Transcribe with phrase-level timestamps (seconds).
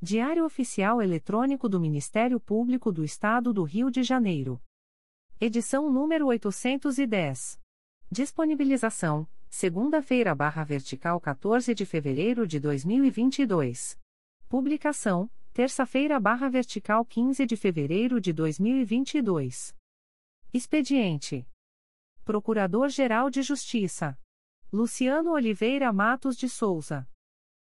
[0.00, 4.62] Diário Oficial Eletrônico do Ministério Público do Estado do Rio de Janeiro.
[5.40, 7.60] Edição número 810.
[8.08, 13.98] Disponibilização: segunda-feira barra vertical 14 de fevereiro de 2022.
[14.48, 19.74] Publicação: terça-feira barra vertical 15 de fevereiro de 2022.
[20.54, 21.44] Expediente:
[22.24, 24.16] Procurador-Geral de Justiça
[24.72, 27.04] Luciano Oliveira Matos de Souza.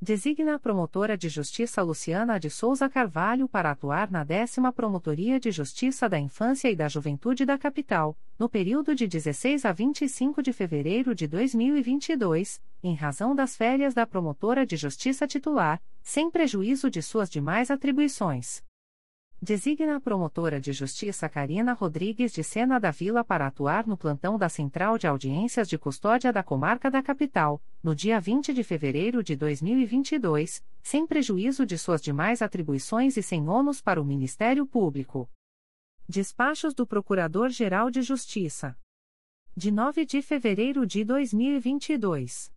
[0.03, 5.53] Designa a promotora de justiça Luciana de Souza Carvalho para atuar na décima Promotoria de
[5.53, 10.53] Justiça da Infância e da Juventude da Capital, no período de 16 a 25 de
[10.53, 17.01] fevereiro de 2022, em razão das férias da promotora de justiça titular, sem prejuízo de
[17.01, 18.65] suas demais atribuições.
[19.45, 24.39] Designa a promotora de justiça Karina Rodrigues de Sena da Vila para atuar no plantão
[24.39, 29.23] da Central de Audiências de Custódia da Comarca da Capital, no dia 20 de fevereiro
[29.23, 35.29] de 2022, sem prejuízo de suas demais atribuições e sem ônus para o Ministério Público.
[36.09, 38.75] Despachos do Procurador-Geral de Justiça.
[39.55, 42.54] De 9 de fevereiro de 2022.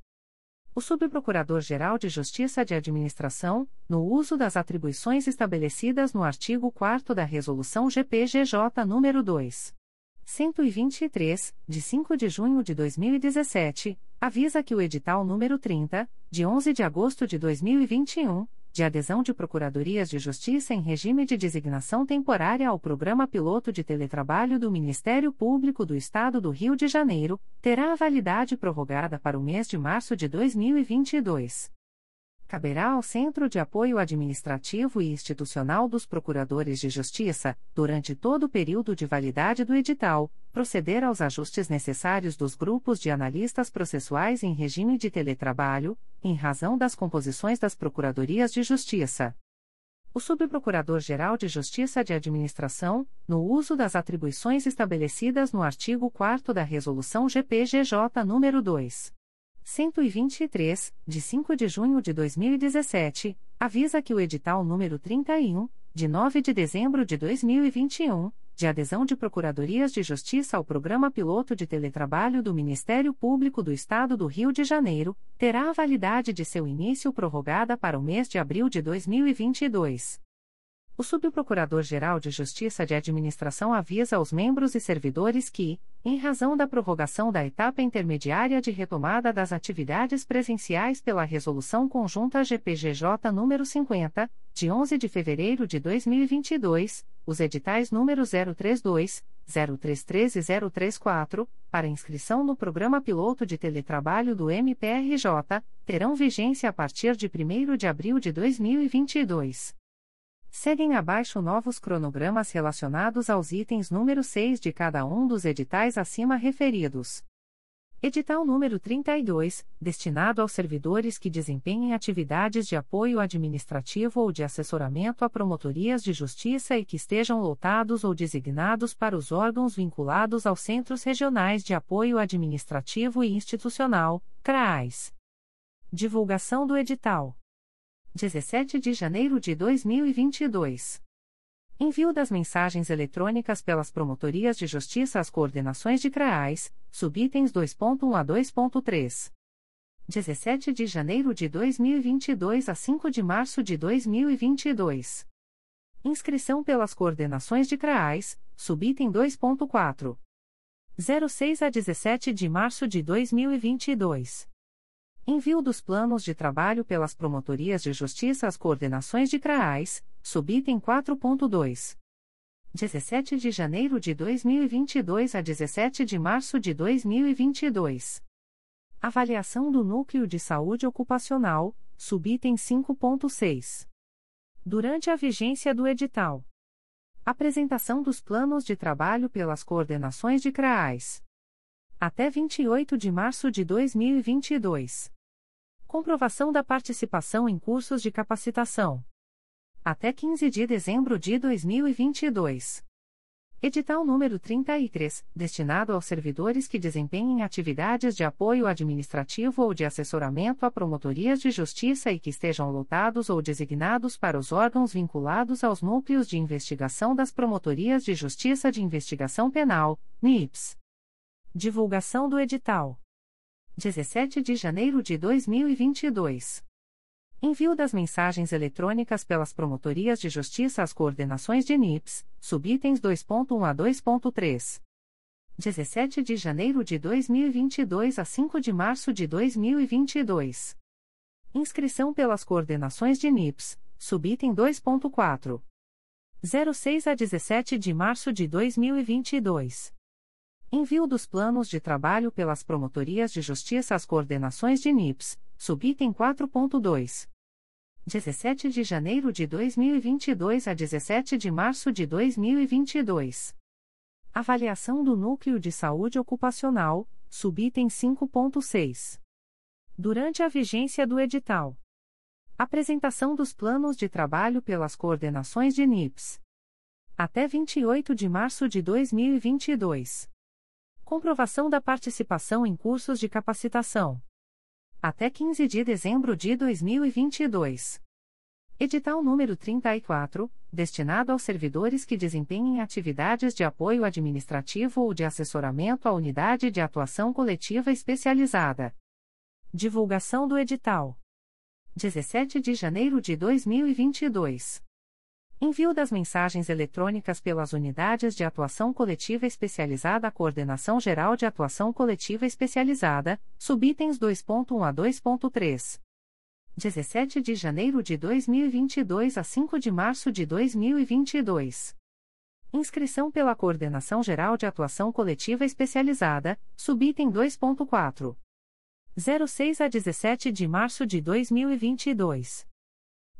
[0.75, 7.23] O Subprocurador-Geral de Justiça de Administração, no uso das atribuições estabelecidas no artigo 4 da
[7.23, 9.74] Resolução GPGJ nº 2.
[10.25, 16.73] 123, de 5 de junho de 2017, avisa que o edital número 30, de 11
[16.73, 22.67] de agosto de 2021, de adesão de Procuradorias de Justiça em regime de designação temporária
[22.67, 27.93] ao Programa Piloto de Teletrabalho do Ministério Público do Estado do Rio de Janeiro, terá
[27.93, 31.74] a validade prorrogada para o mês de março de 2022
[32.47, 38.49] caberá ao Centro de Apoio Administrativo e Institucional dos Procuradores de Justiça, durante todo o
[38.49, 44.53] período de validade do edital, proceder aos ajustes necessários dos grupos de analistas processuais em
[44.53, 49.35] regime de teletrabalho, em razão das composições das Procuradorias de Justiça.
[50.13, 56.63] O Subprocurador-Geral de Justiça de Administração, no uso das atribuições estabelecidas no artigo 4 da
[56.63, 59.13] Resolução GPGJ nº 2.
[59.67, 66.39] 123, de 5 de junho de 2017, avisa que o edital número 31, de 9
[66.39, 72.43] de dezembro de 2021, de adesão de Procuradorias de Justiça ao Programa Piloto de Teletrabalho
[72.43, 77.11] do Ministério Público do Estado do Rio de Janeiro, terá a validade de seu início
[77.11, 80.24] prorrogada para o mês de abril de 2022.
[80.97, 86.65] O Subprocurador-Geral de Justiça de Administração avisa aos membros e servidores que, em razão da
[86.65, 94.31] prorrogação da etapa intermediária de retomada das atividades presenciais pela Resolução Conjunta GPGJ nº 50,
[94.53, 102.41] de 11 de fevereiro de 2022, os editais número 032, 033 e 034, para inscrição
[102.41, 108.17] no Programa Piloto de Teletrabalho do MPRJ, terão vigência a partir de 1 de abril
[108.17, 109.75] de 2022.
[110.57, 116.37] Seguem abaixo novos cronogramas relacionados aos itens número 6 de cada um dos editais acima
[116.37, 117.21] referidos.
[118.01, 125.25] Edital número 32, destinado aos servidores que desempenhem atividades de apoio administrativo ou de assessoramento
[125.25, 130.61] a promotorias de justiça e que estejam lotados ou designados para os órgãos vinculados aos
[130.61, 135.13] Centros Regionais de Apoio Administrativo e Institucional, CRAIS.
[135.91, 137.35] Divulgação do edital.
[138.15, 141.03] 17 de janeiro de 2022.
[141.77, 148.23] Envio das mensagens eletrônicas pelas Promotorias de Justiça às coordenações de CRAAIS, subitens 2.1 a
[148.23, 149.33] 2.3.
[150.07, 155.27] 17 de janeiro de 2022 a 5 de março de 2022.
[156.01, 160.17] Inscrição pelas coordenações de CRAAIS, subitem 2.4.
[161.27, 164.47] 06 a 17 de março de 2022.
[165.27, 171.97] Envio dos planos de trabalho pelas Promotorias de Justiça às coordenações de CRAAIS, subitem 4.2.
[172.71, 178.23] 17 de janeiro de 2022 a 17 de março de 2022.
[179.01, 183.87] Avaliação do Núcleo de Saúde Ocupacional, subitem 5.6.
[184.63, 186.45] Durante a vigência do edital.
[187.25, 191.23] Apresentação dos planos de trabalho pelas coordenações de CRAAIS.
[191.99, 195.14] Até 28 de março de 2022.
[195.95, 199.01] Comprovação da participação em cursos de capacitação.
[199.81, 202.83] Até 15 de dezembro de 2022.
[203.61, 210.65] Edital número 33, destinado aos servidores que desempenhem atividades de apoio administrativo ou de assessoramento
[210.65, 215.81] a promotorias de justiça e que estejam lotados ou designados para os órgãos vinculados aos
[215.81, 220.77] núcleos de investigação das promotorias de justiça de investigação penal, NIPS.
[221.55, 222.99] Divulgação do edital.
[223.77, 226.63] 17 de janeiro de 2022.
[227.41, 233.75] Envio das mensagens eletrônicas pelas promotorias de justiça às coordenações de NIPS, subitens 2.1 a
[233.75, 234.81] 2.3.
[235.57, 240.77] 17 de janeiro de 2022 a 5 de março de 2022.
[241.53, 245.61] Inscrição pelas coordenações de NIPS, subitem 2.4.
[246.73, 249.94] 06 a 17 de março de 2022.
[250.71, 257.29] Envio dos planos de trabalho pelas promotorias de justiça às coordenações de NIPS, subitem 4.2.
[258.05, 263.55] 17 de janeiro de 2022 a 17 de março de 2022.
[264.33, 269.19] Avaliação do Núcleo de Saúde Ocupacional, subitem 5.6.
[269.97, 271.77] Durante a vigência do edital.
[272.57, 276.41] Apresentação dos planos de trabalho pelas coordenações de NIPS.
[277.17, 280.29] Até 28 de março de 2022.
[281.05, 284.19] Comprovação da participação em cursos de capacitação.
[284.99, 288.01] Até 15 de dezembro de 2022.
[288.79, 296.09] Edital número 34, destinado aos servidores que desempenhem atividades de apoio administrativo ou de assessoramento
[296.09, 298.91] à unidade de atuação coletiva especializada.
[299.71, 301.19] Divulgação do edital.
[301.95, 304.83] 17 de janeiro de 2022.
[305.59, 312.45] Envio das mensagens eletrônicas pelas unidades de atuação coletiva especializada Coordenação Geral de Atuação Coletiva
[312.45, 316.01] Especializada, subitens 2.1 a 2.3.
[316.75, 321.95] 17 de janeiro de 2022 a 5 de março de 2022.
[322.73, 328.35] Inscrição pela Coordenação Geral de Atuação Coletiva Especializada, subitem 2.4.
[329.47, 332.67] 06 a 17 de março de 2022.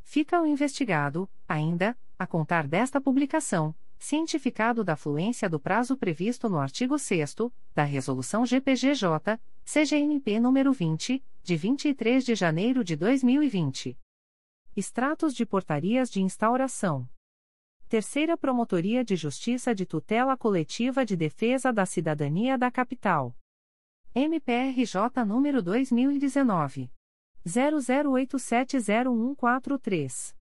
[0.01, 6.57] Fica o investigado, ainda, a contar desta publicação, cientificado da fluência do prazo previsto no
[6.57, 7.35] artigo 6
[7.75, 9.37] da Resolução GPGJ,
[9.71, 13.95] CGNP nº 20, de 23 de janeiro de 2020.
[14.75, 17.07] Extratos de portarias de instauração.
[17.87, 23.37] Terceira Promotoria de Justiça de Tutela Coletiva de Defesa da Cidadania da Capital.
[24.15, 26.91] MPRJ número 2019
[27.45, 30.35] 00870143.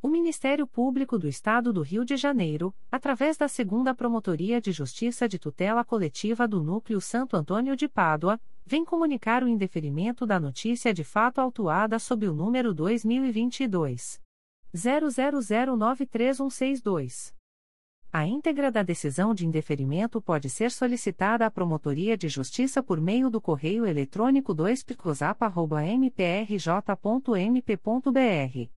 [0.00, 5.28] O Ministério Público do Estado do Rio de Janeiro, através da Segunda Promotoria de Justiça
[5.28, 10.94] de Tutela Coletiva do Núcleo Santo Antônio de Pádua, vem comunicar o indeferimento da notícia
[10.94, 14.20] de fato autuada sob o número 2022
[14.72, 17.34] 00093162.
[18.12, 23.28] A íntegra da decisão de indeferimento pode ser solicitada à Promotoria de Justiça por meio
[23.28, 24.84] do correio eletrônico 2
[25.98, 28.77] mprj.mp.br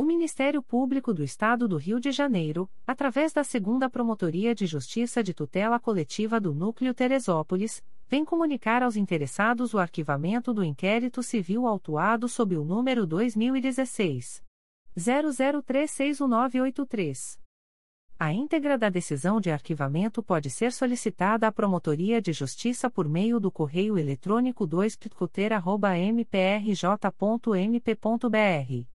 [0.00, 5.24] O Ministério Público do Estado do Rio de Janeiro, através da Segunda Promotoria de Justiça
[5.24, 11.66] de Tutela Coletiva do Núcleo Teresópolis, vem comunicar aos interessados o arquivamento do inquérito civil
[11.66, 14.40] autuado sob o número 2016
[14.96, 17.40] 00361983.
[18.16, 23.40] A íntegra da decisão de arquivamento pode ser solicitada à Promotoria de Justiça por meio
[23.40, 24.96] do correio eletrônico 2
[26.14, 28.97] mprj.mp.br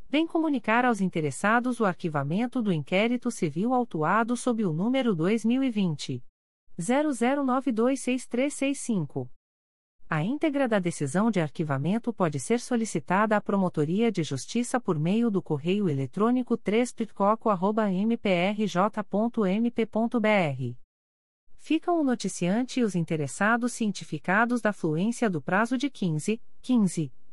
[0.11, 6.21] vem comunicar aos interessados o arquivamento do inquérito civil autuado sob o número 2020
[6.77, 9.29] 00926365.
[10.09, 15.31] A íntegra da decisão de arquivamento pode ser solicitada à Promotoria de Justiça por meio
[15.31, 16.93] do correio eletrônico 3
[18.03, 18.99] mprj.mp.br.
[21.55, 27.13] Ficam o noticiante e os interessados cientificados da fluência do prazo de 15, 15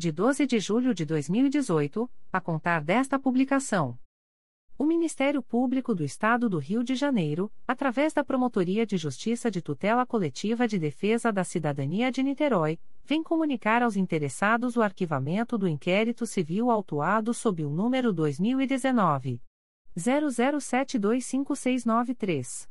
[0.00, 3.98] de 12 de julho de 2018, a contar desta publicação.
[4.78, 9.60] O Ministério Público do Estado do Rio de Janeiro, através da Promotoria de Justiça de
[9.60, 15.68] Tutela Coletiva de Defesa da Cidadania de Niterói, vem comunicar aos interessados o arquivamento do
[15.68, 19.42] inquérito civil autuado sob o número 2019
[19.98, 22.70] 00725693.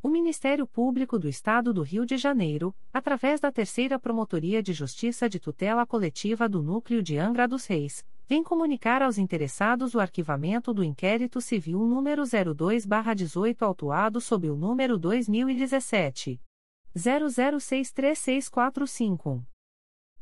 [0.00, 5.28] O Ministério Público do Estado do Rio de Janeiro, através da Terceira Promotoria de Justiça
[5.28, 10.72] de Tutela Coletiva do Núcleo de Angra dos Reis, vem comunicar aos interessados o arquivamento
[10.72, 16.40] do inquérito civil número 02/18 autuado sob o número 2017
[16.96, 19.42] 00636451.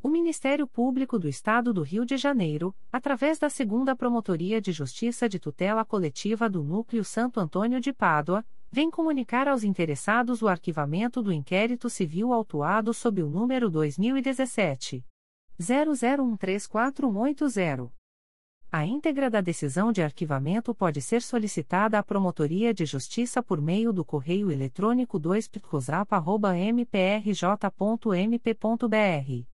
[0.00, 5.28] O Ministério Público do Estado do Rio de Janeiro, através da Segunda Promotoria de Justiça
[5.28, 11.20] de Tutela Coletiva do Núcleo Santo Antônio de Pádua, vem comunicar aos interessados o arquivamento
[11.20, 15.04] do inquérito civil autuado sob o número 2017
[15.60, 17.90] 00134180.
[18.70, 23.92] A íntegra da decisão de arquivamento pode ser solicitada à Promotoria de Justiça por meio
[23.92, 25.50] do correio eletrônico 2
[26.76, 29.57] mprj.mp.br.